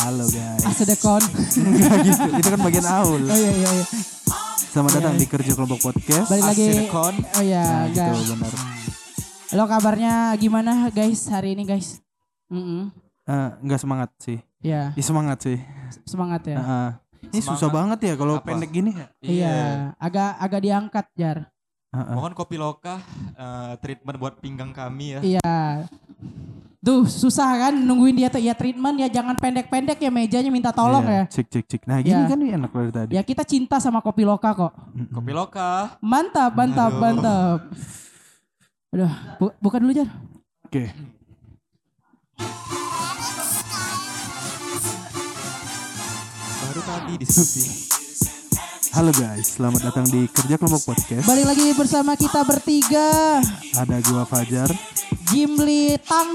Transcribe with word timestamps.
Halo 0.00 0.24
guys. 0.26 0.62
Asedekon. 0.64 1.22
Enggak 1.60 1.96
gitu. 2.02 2.24
Itu 2.34 2.48
kan 2.48 2.60
bagian 2.60 2.86
Aul. 2.90 3.22
Oh 3.22 3.36
iya 3.36 3.52
iya 3.54 3.70
iya. 3.70 3.84
Selamat 4.70 4.90
datang 4.96 5.14
di 5.14 5.26
Kerja 5.26 5.52
Kelompok 5.52 5.80
Podcast. 5.82 6.26
Balik 6.26 6.44
lagi. 6.46 6.64
Asedekon. 6.66 7.14
Oh 7.30 7.42
iya, 7.42 7.62
Nah, 7.62 7.82
gitu 7.86 8.00
guys. 8.00 8.28
benar. 8.30 8.52
Halo 9.50 9.64
kabarnya 9.66 10.14
gimana 10.36 10.72
guys 10.88 11.20
hari 11.26 11.52
ini 11.52 11.64
guys? 11.64 12.00
Mm 12.48 12.88
Eh, 13.22 13.50
enggak 13.62 13.78
semangat 13.78 14.10
sih. 14.18 14.42
Ya, 14.58 14.90
Ih, 14.92 15.04
semangat 15.04 15.38
sih. 15.40 15.58
semangat 16.02 16.42
ya. 16.44 16.58
Heeh. 16.58 16.88
Ini 17.30 17.38
Semangat. 17.38 17.50
susah 17.54 17.68
banget 17.70 17.98
ya 18.02 18.14
kalau 18.16 18.34
pendek 18.40 18.70
gini 18.72 18.90
ya. 18.90 19.06
Iya, 19.20 19.56
agak 19.96 20.30
agak 20.36 20.60
diangkat 20.60 21.06
jar. 21.14 21.38
Heeh. 21.90 22.10
Mohon 22.10 22.32
kopi 22.34 22.56
loka 22.56 22.98
eh, 23.32 23.72
treatment 23.78 24.18
buat 24.18 24.34
pinggang 24.38 24.72
kami 24.72 25.14
ya. 25.14 25.20
Iya. 25.22 25.54
Tuh 26.80 27.04
susah 27.04 27.44
kan 27.60 27.74
nungguin 27.76 28.16
dia 28.16 28.32
tuh 28.32 28.40
ya 28.40 28.56
treatment 28.56 28.96
ya 28.96 29.08
jangan 29.12 29.36
pendek-pendek 29.36 30.00
ya 30.00 30.08
mejanya 30.08 30.48
minta 30.48 30.72
tolong 30.72 31.04
Iya, 31.04 31.12
ya. 31.12 31.24
Cik 31.28 31.46
cik 31.46 31.64
cik. 31.66 31.82
Nah, 31.84 32.00
gini 32.00 32.16
Iya. 32.16 32.24
kan 32.24 32.38
enak 32.40 32.70
dari 32.72 32.88
tadi. 32.90 33.12
Ya 33.12 33.22
kita 33.22 33.44
cinta 33.44 33.76
sama 33.76 34.00
kopi 34.00 34.24
loka 34.24 34.48
kok. 34.50 34.72
Kopi 35.12 35.28
loka. 35.30 36.00
Mantap, 36.00 36.56
mantap, 36.56 36.88
Aduh. 36.88 36.98
mantap. 36.98 37.58
Udah, 38.90 39.12
bu- 39.36 39.56
buka 39.60 39.76
dulu 39.76 39.92
jar. 39.92 40.08
Oke. 40.64 40.88
Baru 46.60 46.80
tadi 46.80 47.12
diskusi. 47.18 47.89
Halo 48.90 49.14
guys, 49.14 49.54
selamat 49.54 49.80
datang 49.86 50.06
di 50.06 50.26
Kerja 50.26 50.58
Kelompok 50.58 50.92
Podcast. 50.92 51.24
Balik 51.24 51.46
lagi 51.46 51.66
bersama 51.72 52.12
kita 52.14 52.42
bertiga. 52.42 53.38
Ada 53.72 53.96
gua 54.02 54.26
Fajar. 54.26 54.66
Jimli 55.30 55.94
Tang. 56.02 56.34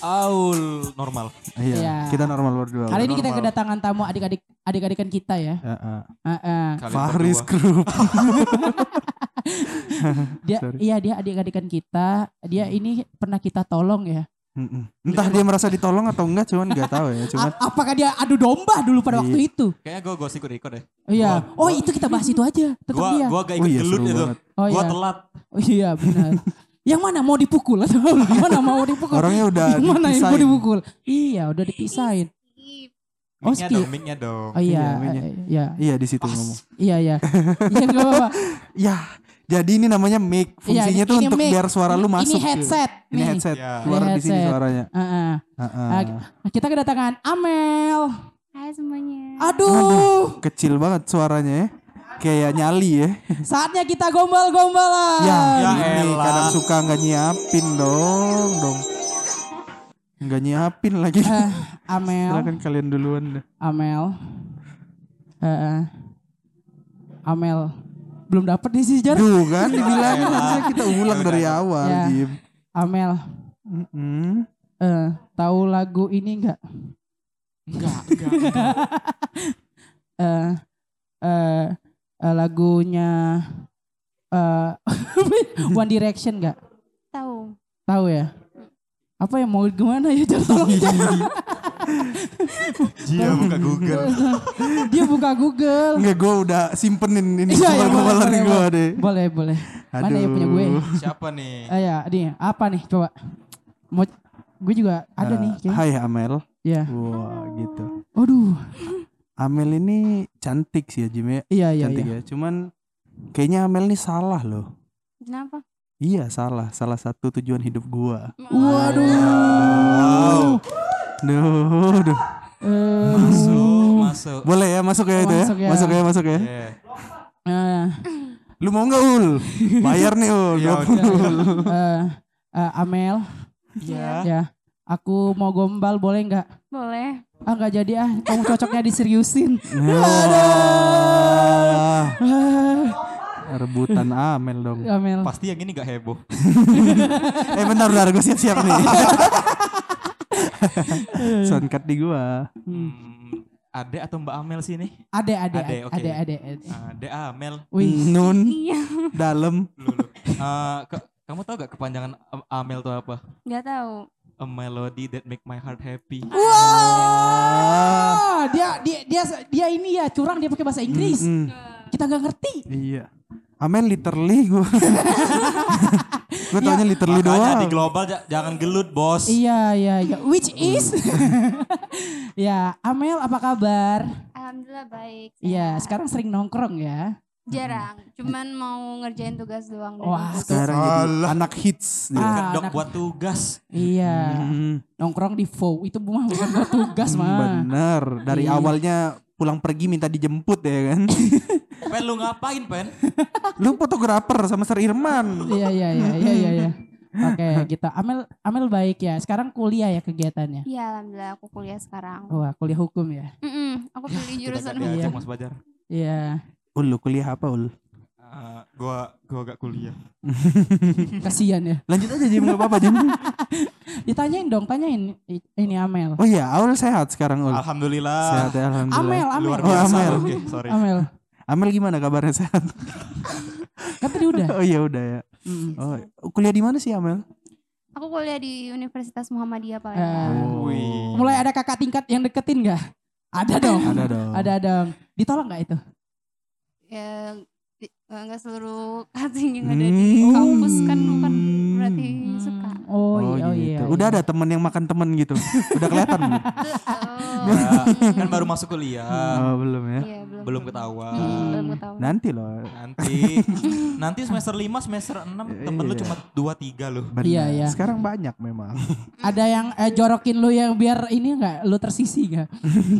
Aul 0.00 0.90
normal. 0.96 1.28
Iya, 1.54 1.76
Iya. 1.76 1.96
kita 2.08 2.24
normal 2.24 2.52
berdua. 2.58 2.88
Hari 2.88 3.04
ini 3.04 3.14
kita 3.14 3.30
kedatangan 3.30 3.78
tamu 3.78 4.02
adik-adik 4.02 4.40
adik-adikan 4.64 5.08
kita 5.08 5.34
ya. 5.36 5.56
Berdua. 6.80 7.44
Group. 7.46 7.86
Dia 10.44 10.58
Sorry. 10.60 10.76
iya 10.82 10.96
dia 11.00 11.14
adik-adikan 11.16 11.64
kita. 11.64 12.28
Dia 12.44 12.68
ini 12.68 13.04
pernah 13.16 13.38
kita 13.38 13.64
tolong 13.64 14.04
ya. 14.04 14.22
Mm-mm. 14.50 14.82
Entah 15.04 15.26
dia 15.26 15.40
merasa 15.40 15.66
ditolong 15.66 16.04
atau 16.04 16.24
enggak, 16.24 16.48
cuman 16.48 16.66
nggak 16.68 16.90
tahu 16.90 17.06
ya. 17.10 17.24
Cuman 17.32 17.48
A- 17.48 17.58
apakah 17.64 17.92
dia 17.92 18.10
adu 18.14 18.34
domba 18.34 18.82
dulu 18.82 18.98
pada 18.98 19.16
Iya. 19.16 19.22
waktu 19.22 19.38
itu? 19.44 19.66
Kayaknya 19.78 20.00
gue 20.00 20.14
gue 20.16 20.28
ikut 20.32 20.50
ikut 20.52 20.70
deh. 20.70 20.84
Oh 21.04 21.12
iya. 21.12 21.30
Gua- 21.30 21.44
Oh 21.56 21.68
itu 21.70 21.86
kita 21.88 22.06
bahas 22.06 22.26
itu 22.26 22.40
aja. 22.40 22.66
Tetap 22.76 22.96
Gua 22.96 23.10
dia. 23.12 23.26
gua 23.26 23.40
gak 23.42 23.54
Oh 23.54 23.60
ikut 23.60 23.68
iya, 23.68 23.80
gelut 23.80 24.00
itu. 24.02 24.24
Oh 24.52 24.66
Gua 24.66 24.66
iya. 24.76 24.82
telat. 24.84 25.16
Oh 25.48 25.60
iya 25.62 25.88
benar. 25.94 26.30
Yang 26.90 27.00
mana 27.00 27.20
mau 27.20 27.36
dipukul 27.36 27.78
atau 27.78 28.00
gimana 28.00 28.58
mau 28.64 28.82
dipukul? 28.82 29.14
orangnya 29.14 29.44
udah 29.46 29.66
Yang 29.72 29.84
mana 29.86 30.06
yang 30.08 30.24
mau 30.24 30.34
dipukul? 30.36 30.78
Iya 31.04 31.42
udah 31.46 31.64
dipisahin. 31.64 32.28
Oh, 33.40 33.56
skip. 33.56 33.72
dong, 33.72 33.88
mic-nya 33.88 34.12
dong. 34.14 34.52
Oh 34.52 34.60
iya, 34.60 35.00
Iya, 35.00 35.22
iya, 35.48 35.64
Iya 35.78 35.94
di 35.96 36.04
situ 36.04 36.20
ngomong. 36.20 36.60
iya, 36.76 36.96
iya. 36.98 37.16
Iya 37.70 37.84
nggak 37.86 38.04
apa-apa. 38.04 38.28
Ya, 38.76 38.96
jadi 39.50 39.72
ini 39.74 39.86
namanya 39.86 40.16
mic. 40.16 40.54
Iya, 40.54 40.62
Fungsinya 40.62 41.04
tuh 41.04 41.16
ini 41.16 41.26
untuk 41.26 41.36
mic. 41.36 41.50
biar 41.50 41.66
suara 41.66 41.94
lu 41.94 42.06
masuk. 42.06 42.30
Ini 42.30 42.38
headset. 42.38 42.90
Ini 43.06 43.12
nih. 43.12 43.26
headset. 43.26 43.56
Iya. 43.56 43.72
Keluar 43.82 44.00
Ini 44.00 44.08
di 44.08 44.20
sini 44.20 44.30
headset. 44.32 44.48
suaranya. 44.48 44.84
Heeh. 44.88 45.32
Heeh. 45.58 45.88
Ah, 46.38 46.50
kita 46.50 46.66
kedatangan 46.66 47.12
Amel. 47.20 48.00
Hai 48.50 48.70
semuanya. 48.70 49.22
Aduh, 49.42 50.38
Kecil 50.38 50.76
banget 50.76 51.02
suaranya 51.04 51.54
ya. 51.56 51.68
Kayak 52.16 52.52
nyali 52.52 52.90
ya. 53.00 53.10
saatnya 53.42 53.80
kita 53.82 54.08
gombal-gombalan. 54.08 55.24
Ya, 55.24 55.40
Ya 55.58 55.70
ini 55.96 56.12
elah. 56.12 56.20
kadang 56.22 56.48
suka 56.52 56.74
nggak 56.80 57.00
nyiapin 57.00 57.66
dong, 57.74 58.50
dong. 58.60 58.78
Nggak 60.20 60.40
nyiapin 60.40 60.94
lagi. 61.00 61.20
Eh, 61.20 61.48
Amel, 61.88 62.28
Silakan 62.30 62.56
kalian 62.60 62.86
duluan 62.86 63.24
deh. 63.34 63.44
Amel. 63.56 64.12
Eh, 65.40 65.80
Amel. 67.22 67.72
Belum 68.30 68.46
dapet 68.46 68.70
nih 68.70 68.84
sih 68.86 68.98
Jar. 69.02 69.18
Duh 69.18 69.42
kan 69.50 69.66
dibilangin 69.74 70.30
harusnya 70.30 70.60
kita 70.70 70.84
ulang 70.86 71.20
dari 71.20 71.42
awal, 71.42 71.86
Ya. 71.90 72.02
Jim. 72.06 72.30
Amel, 72.70 73.18
Mm-mm. 73.66 74.46
eh, 74.78 75.08
tahu 75.34 75.58
lagu 75.66 76.06
ini 76.08 76.38
enggak? 76.38 76.60
Enggak, 77.66 78.00
enggak. 78.06 78.32
Eh, 80.20 80.52
eh, 81.24 81.66
eh, 82.20 82.34
lagunya 82.36 83.40
eh 84.28 84.70
One 85.74 85.88
Direction 85.88 86.36
enggak? 86.38 86.60
Tahu. 87.08 87.56
Tahu 87.82 88.04
ya? 88.06 88.28
Apa 89.16 89.40
yang 89.40 89.48
mau 89.48 89.64
gimana 89.66 90.12
ya 90.12 90.28
Jar? 90.28 90.44
Tolong 90.44 90.76
Jar. 90.76 90.92
Dia 93.06 93.28
buka 93.34 93.56
Google. 93.56 94.04
Dia 94.90 95.04
buka 95.04 95.30
Google. 95.34 95.92
Enggak, 95.98 96.16
gue 96.16 96.34
udah 96.48 96.62
simpenin 96.74 97.26
ini 97.38 97.52
Iya, 97.54 97.70
iya, 97.70 97.86
gombal 97.86 98.16
boleh, 98.16 98.40
gue 98.40 98.46
boleh, 98.46 98.68
deh. 98.70 98.90
Boleh, 98.96 99.26
boleh. 99.28 99.58
Mana 99.90 100.16
ya 100.16 100.28
punya 100.28 100.46
gue? 100.46 100.64
Aduh. 100.66 100.84
Siapa 100.96 101.26
nih? 101.30 101.54
Eh 101.68 101.80
ya, 101.82 101.96
ini 102.06 102.20
apa 102.36 102.64
nih? 102.68 102.82
Coba. 102.86 103.08
Mau 103.90 104.04
gue 104.60 104.74
juga 104.76 105.08
ada 105.14 105.34
Eh, 105.34 105.38
nih. 105.40 105.52
kayaknya. 105.58 105.70
Hai 105.74 105.90
Amel. 105.96 106.34
Ya. 106.60 106.82
Wah 106.86 107.48
gitu. 107.56 107.84
Aduh. 108.14 108.54
Amel 109.34 109.70
ini 109.80 109.98
cantik 110.36 110.92
sih 110.92 111.04
ya 111.04 111.08
Jim 111.08 111.26
ya. 111.26 111.42
Iya, 111.48 111.68
iya, 111.72 111.84
cantik 111.88 112.04
iya. 112.04 112.16
ya. 112.20 112.26
Cuman 112.28 112.54
kayaknya 113.32 113.64
Amel 113.64 113.88
ini 113.88 113.96
salah 113.96 114.44
loh. 114.44 114.76
Kenapa? 115.16 115.64
Iya 115.96 116.28
salah. 116.28 116.68
Salah 116.72 116.96
satu 116.96 117.32
tujuan 117.40 117.60
hidup 117.60 117.84
gua. 117.88 118.32
Waduh. 118.48 119.04
Wow. 119.04 120.79
Duh, 121.20 122.00
duh. 122.02 122.18
Eh, 122.60 123.12
Masuk, 123.14 123.92
masuk. 124.02 124.40
Boleh 124.44 124.68
ya 124.70 124.80
masuk 124.80 125.06
ya 125.06 125.18
itu 125.22 125.32
ya. 125.32 125.44
Masuk 125.44 125.58
ya. 125.58 125.68
Masuk 125.70 125.88
ya, 125.88 126.00
masuk 126.02 126.24
ya. 126.26 126.38
Iya. 126.38 126.68
eh, 127.46 127.84
Lu 128.58 128.68
mau 128.68 128.84
nggak 128.84 129.00
Ul? 129.02 129.26
Bayar 129.80 130.12
nih 130.12 130.28
Ul. 130.28 130.60
Iya, 130.60 130.72
20. 130.78 131.64
eh, 131.64 132.00
eh, 132.52 132.70
Amel, 132.74 133.16
Iya. 133.74 134.10
ya. 134.22 134.42
Aku 134.84 135.32
mau 135.32 135.48
gombal 135.50 135.96
boleh 135.96 136.20
nggak? 136.22 136.46
Boleh. 136.68 137.24
Ah 137.40 137.54
nggak 137.54 137.72
jadi 137.74 137.92
ah. 137.98 138.10
Kamu 138.20 138.42
cocoknya 138.44 138.82
diseriusin. 138.82 139.56
Wah, 139.80 140.04
Ah, 142.20 143.56
rebutan 143.56 144.06
Amel 144.10 144.60
dong. 144.60 144.84
Amel. 144.84 145.24
Pasti 145.24 145.48
yang 145.48 145.58
ini 145.58 145.72
gak 145.72 145.88
heboh. 145.88 146.18
Eh 147.58 147.64
bentar 147.64 147.88
bentar 147.88 148.06
gue 148.08 148.20
siap-siap 148.20 148.60
nih. 148.60 148.72
Soundcard 151.48 151.84
di 151.84 151.96
gua. 151.96 152.48
Hmm, 152.60 153.44
Ade 153.70 153.98
atau 153.98 154.18
Mbak 154.18 154.34
Amel 154.34 154.60
sih 154.60 154.74
nih? 154.74 154.90
Ade, 155.08 155.30
ade, 155.32 155.54
Ade, 155.54 155.62
ade, 155.62 155.76
oke. 155.86 155.94
ade, 155.94 156.10
ade, 156.12 156.34
ade. 156.66 157.06
Amel. 157.08 157.54
Wih. 157.68 158.02
Nun 158.04 158.38
Iya. 158.44 158.80
dalam. 159.22 159.70
Lu. 159.74 159.92
Eh, 160.26 160.80
ke- 160.86 161.06
kamu 161.24 161.40
tahu 161.40 161.54
gak 161.56 161.70
kepanjangan 161.70 162.18
Am- 162.28 162.46
Amel 162.48 162.80
itu 162.80 162.90
apa? 162.90 163.22
Gak 163.42 163.62
tahu. 163.62 164.10
A 164.34 164.44
melody 164.44 165.04
that 165.06 165.22
make 165.22 165.44
my 165.44 165.56
heart 165.56 165.78
happy. 165.78 166.24
Wah, 167.20 168.48
dia 168.48 168.80
dia 168.80 168.98
dia 169.04 169.20
dia 169.46 169.66
ini 169.68 169.94
ya 169.94 170.08
curang 170.08 170.36
dia 170.36 170.48
pakai 170.48 170.64
bahasa 170.64 170.80
Inggris. 170.80 171.20
Mm, 171.20 171.52
Kita 171.88 172.08
nggak 172.08 172.22
ngerti. 172.24 172.54
iya. 172.66 173.12
Amel 173.56 173.84
literally 173.86 174.48
gue. 174.48 174.64
gue 176.50 176.60
taunya 176.60 176.84
literally 176.84 177.20
Makanya 177.20 177.30
di 177.52 177.58
doang. 177.60 177.70
global 177.70 178.02
ja- 178.04 178.24
jangan 178.26 178.54
gelut 178.54 178.88
bos. 178.90 179.26
Iya, 179.26 179.60
iya, 179.72 179.96
iya. 180.00 180.16
Which 180.20 180.50
is 180.52 180.90
Ya, 182.36 182.78
Amel 182.80 183.16
apa 183.16 183.38
kabar? 183.38 184.00
Alhamdulillah 184.32 184.86
baik. 184.86 185.30
Iya, 185.38 185.78
sekarang 185.78 186.06
sering 186.06 186.28
nongkrong 186.28 186.76
ya. 186.76 187.18
jarang. 187.42 187.98
Cuman 188.14 188.46
mau 188.52 188.78
ngerjain 189.00 189.34
tugas 189.34 189.66
doang. 189.66 189.98
Wah. 189.98 190.30
Sekarang 190.36 190.78
jadi 190.78 191.34
anak 191.34 191.50
hits. 191.52 192.06
dia. 192.08 192.20
Ah, 192.20 192.34
Kedok 192.46 192.62
anak- 192.62 192.72
buat 192.72 192.88
tugas. 192.90 193.40
Iya, 193.66 194.38
Hmm, 194.40 194.74
nongkrong 194.94 195.34
di 195.34 195.44
FO 195.44 195.82
itu 195.82 195.98
bukan 195.98 196.30
buat 196.30 196.70
tugas 196.70 197.10
mah. 197.12 197.58
bener. 197.58 198.02
Dari 198.22 198.44
Iya. 198.44 198.54
awalnya 198.54 198.96
pulang 199.40 199.56
pergi 199.56 199.88
minta 199.88 200.04
dijemput 200.04 200.60
ya 200.60 200.92
kan. 200.92 201.08
Pen 201.90 202.02
lu 202.04 202.20
ngapain 202.20 202.60
Pen? 202.68 202.92
Lu 203.56 203.72
fotografer 203.80 204.36
sama 204.44 204.68
Sir 204.68 204.84
Irman. 204.84 205.48
Iya, 205.48 205.72
iya, 205.72 205.88
iya, 205.96 206.10
iya, 206.20 206.32
iya, 206.36 206.50
iya. 206.52 206.70
Oke, 207.10 207.48
kita 207.72 207.88
Amel 207.96 208.28
Amel 208.44 208.68
baik 208.68 209.00
ya. 209.00 209.16
Sekarang 209.16 209.48
kuliah 209.48 209.88
ya 209.88 210.04
kegiatannya. 210.04 210.68
Iya 210.68 210.82
alhamdulillah 210.92 211.40
aku 211.40 211.48
kuliah 211.48 211.80
sekarang. 211.80 212.28
Wah, 212.28 212.52
kuliah 212.60 212.76
hukum 212.76 213.08
ya. 213.08 213.32
Mm-mm, 213.40 213.88
aku 213.96 214.06
pilih 214.12 214.36
jurusan 214.44 214.76
hukum. 214.76 215.00
Iya. 215.00 215.08
Mas 215.08 215.26
Bajar. 215.26 215.52
Iya. 215.88 216.44
Ul, 216.76 216.86
lu 216.86 217.00
kuliah 217.00 217.32
apa 217.32 217.48
Ul? 217.48 217.72
Eh, 218.30 218.62
gua 218.78 219.10
gua 219.26 219.40
gak 219.42 219.58
kuliah. 219.58 219.90
Kasihan 221.26 221.58
ya. 221.60 221.76
Lanjut 221.84 222.14
aja 222.14 222.26
Jim, 222.26 222.46
gak 222.46 222.54
apa-apa 222.54 222.78
Jim. 222.78 222.94
Ditanyain 224.06 224.46
dong, 224.46 224.64
tanyain 224.64 225.18
I- 225.26 225.42
ini 225.56 225.74
Amel. 225.74 226.14
Oh 226.14 226.22
iya, 226.22 226.46
Aul 226.46 226.70
sehat 226.72 227.10
sekarang 227.10 227.42
Ul. 227.42 227.50
Alhamdulillah. 227.50 228.22
Sehat 228.30 228.52
ya, 228.54 228.64
alhamdulillah. 228.70 229.02
Amel, 229.02 229.26
Amel. 229.28 229.44
Luar 229.44 229.60
Oh. 229.60 229.74
Amel. 229.82 230.12
Oke, 230.16 230.34
sorry. 230.46 230.70
Amel. 230.70 230.98
Amel 231.42 231.68
gimana 231.70 231.98
kabarnya 231.98 232.30
sehat? 232.36 232.62
Kan 233.98 234.08
tadi 234.08 234.24
udah. 234.24 234.46
oh 234.58 234.62
iya 234.62 234.78
udah 234.78 235.02
ya. 235.18 235.20
Mm. 235.42 235.70
Oh, 235.74 235.98
kuliah 236.30 236.54
di 236.54 236.62
mana 236.62 236.78
sih 236.78 236.94
Amel? 236.94 237.26
Aku 237.90 238.06
kuliah 238.06 238.38
di 238.38 238.70
Universitas 238.70 239.26
Muhammadiyah 239.28 239.76
Eh, 239.76 239.82
Palembang. 239.82 240.70
Wih. 240.70 241.18
mulai 241.18 241.34
ada 241.34 241.50
kakak 241.50 241.74
tingkat 241.76 242.06
yang 242.06 242.22
deketin 242.22 242.62
nggak? 242.62 242.94
Ada 243.28 243.58
dong. 243.58 243.82
Ada 243.84 244.04
dong. 244.06 244.30
Ada 244.32 244.54
dong. 244.56 244.86
Ditolak 245.14 245.44
nggak 245.44 245.62
itu? 245.64 245.76
Ya 246.86 247.34
nggak 248.10 248.40
seluruh 248.40 249.06
cutting 249.14 249.50
yang 249.56 249.66
ada 249.68 249.86
di 249.86 250.02
Hmm. 250.20 250.34
kampus 250.34 250.74
kan 250.82 250.98
bukan 250.98 251.32
berarti 251.76 252.06
suka. 252.36 252.68
Oh, 252.90 252.98
Oh, 253.22 253.38
iya, 253.38 253.46
oh 253.46 253.52
gitu. 253.54 253.62
iya. 253.70 253.78
Udah 253.86 254.06
iya. 254.08 254.12
ada 254.12 254.20
temen 254.20 254.48
yang 254.48 254.58
makan 254.58 254.82
temen 254.84 255.08
gitu. 255.14 255.38
Udah 255.78 255.88
kelihatan 255.88 256.18
belum? 256.20 256.42
Oh, 256.42 257.54
Ya, 258.02 258.12
kan 258.12 258.26
baru 258.28 258.44
masuk 258.44 258.68
kuliah. 258.68 259.06
Oh, 259.38 259.54
belum 259.56 259.84
ya. 259.86 260.00
Iya, 260.02 260.20
belum. 260.26 260.42
Belum 260.42 260.62
ketahuan. 260.66 261.14
Hmm, 261.14 261.44
belum 261.48 261.66
ketahuan. 261.70 262.00
Nanti 262.02 262.28
loh. 262.30 262.50
Nanti 262.66 263.14
nanti 264.02 264.20
semester 264.24 264.52
5, 264.52 264.66
semester 264.82 265.16
6 265.22 265.30
temen 265.62 265.82
lu 265.82 265.94
Iya. 265.94 266.00
cuma 266.02 266.14
2 266.34 266.52
3 266.52 266.86
loh. 266.90 267.04
Benar. 267.06 267.24
Iya, 267.24 267.44
iya. 267.48 267.66
Sekarang 267.68 268.02
banyak 268.02 268.34
memang. 268.36 268.74
Ada 269.20 269.44
yang 269.46 269.66
eh, 269.72 269.90
jorokin 269.90 270.36
lu 270.36 270.50
yang 270.50 270.74
biar 270.74 271.08
ini 271.08 271.32
nggak? 271.32 271.62
Lu 271.62 271.78
tersisi 271.78 272.26
nggak? 272.28 272.48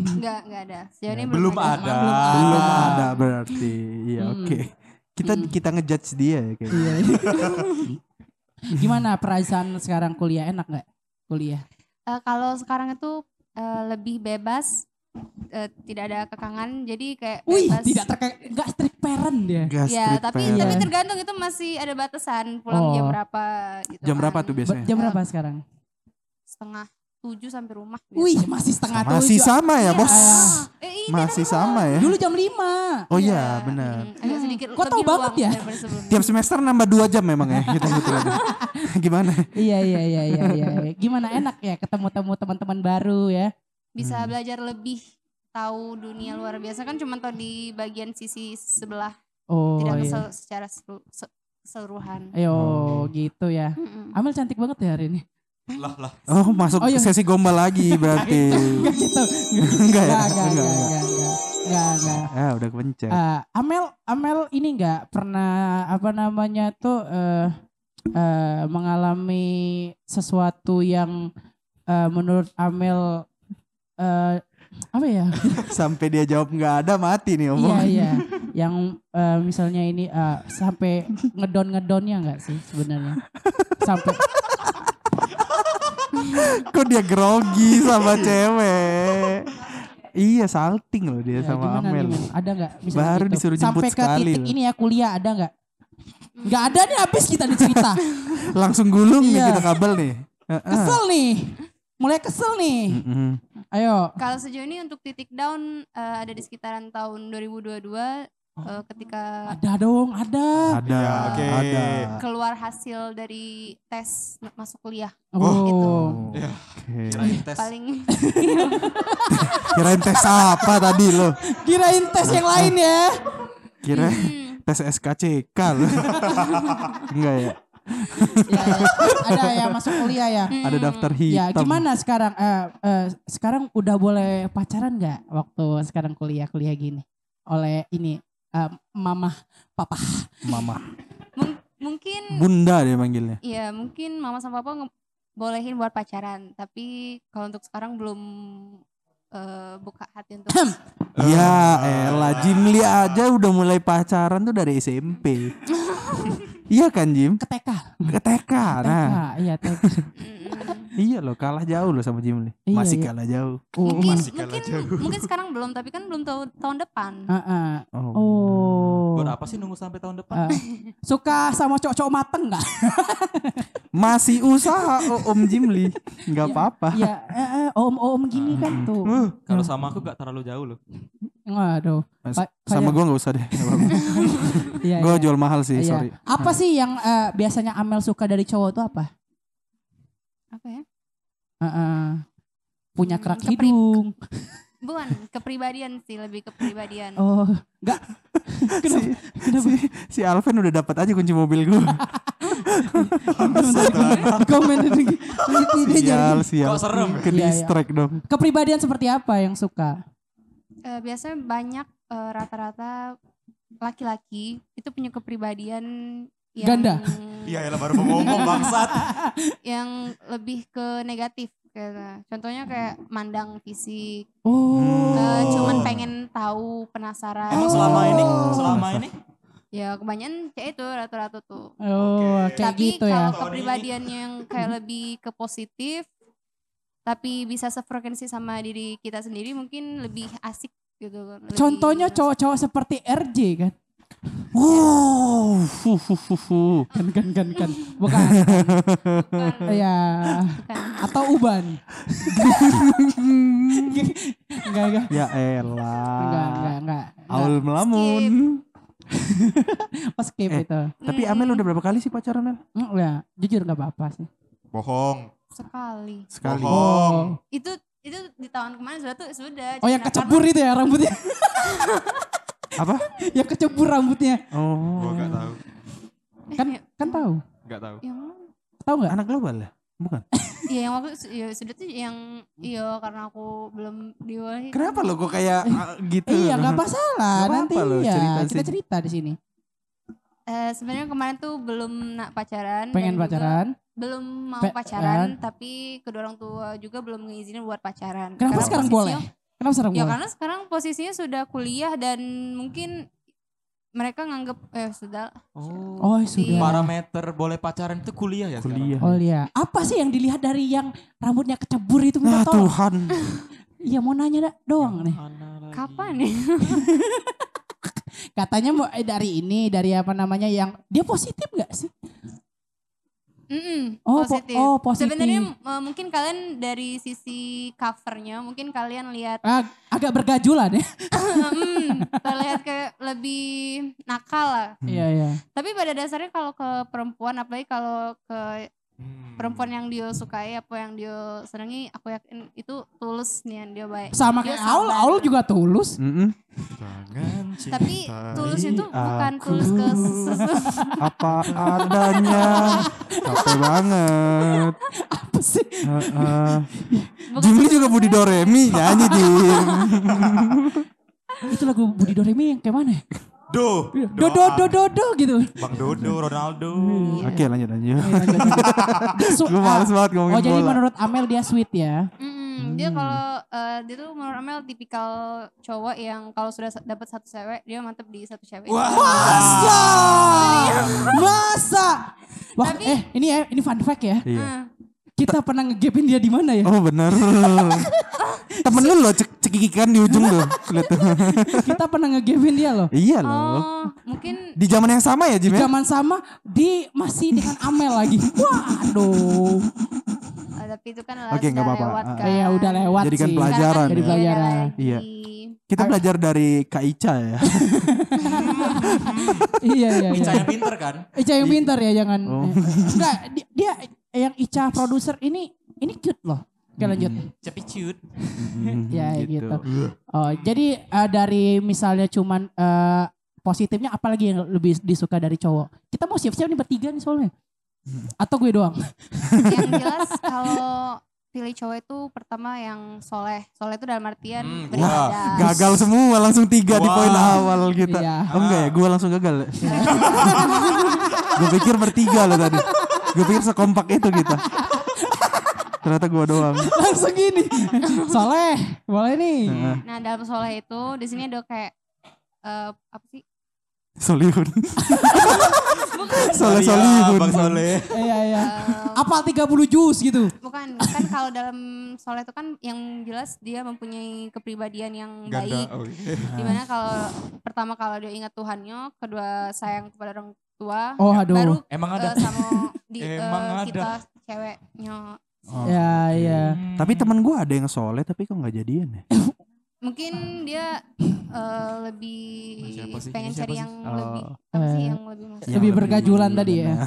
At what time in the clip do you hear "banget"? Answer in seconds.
35.02-35.32, 54.54-54.78, 353.56-354.72, 369.96-370.10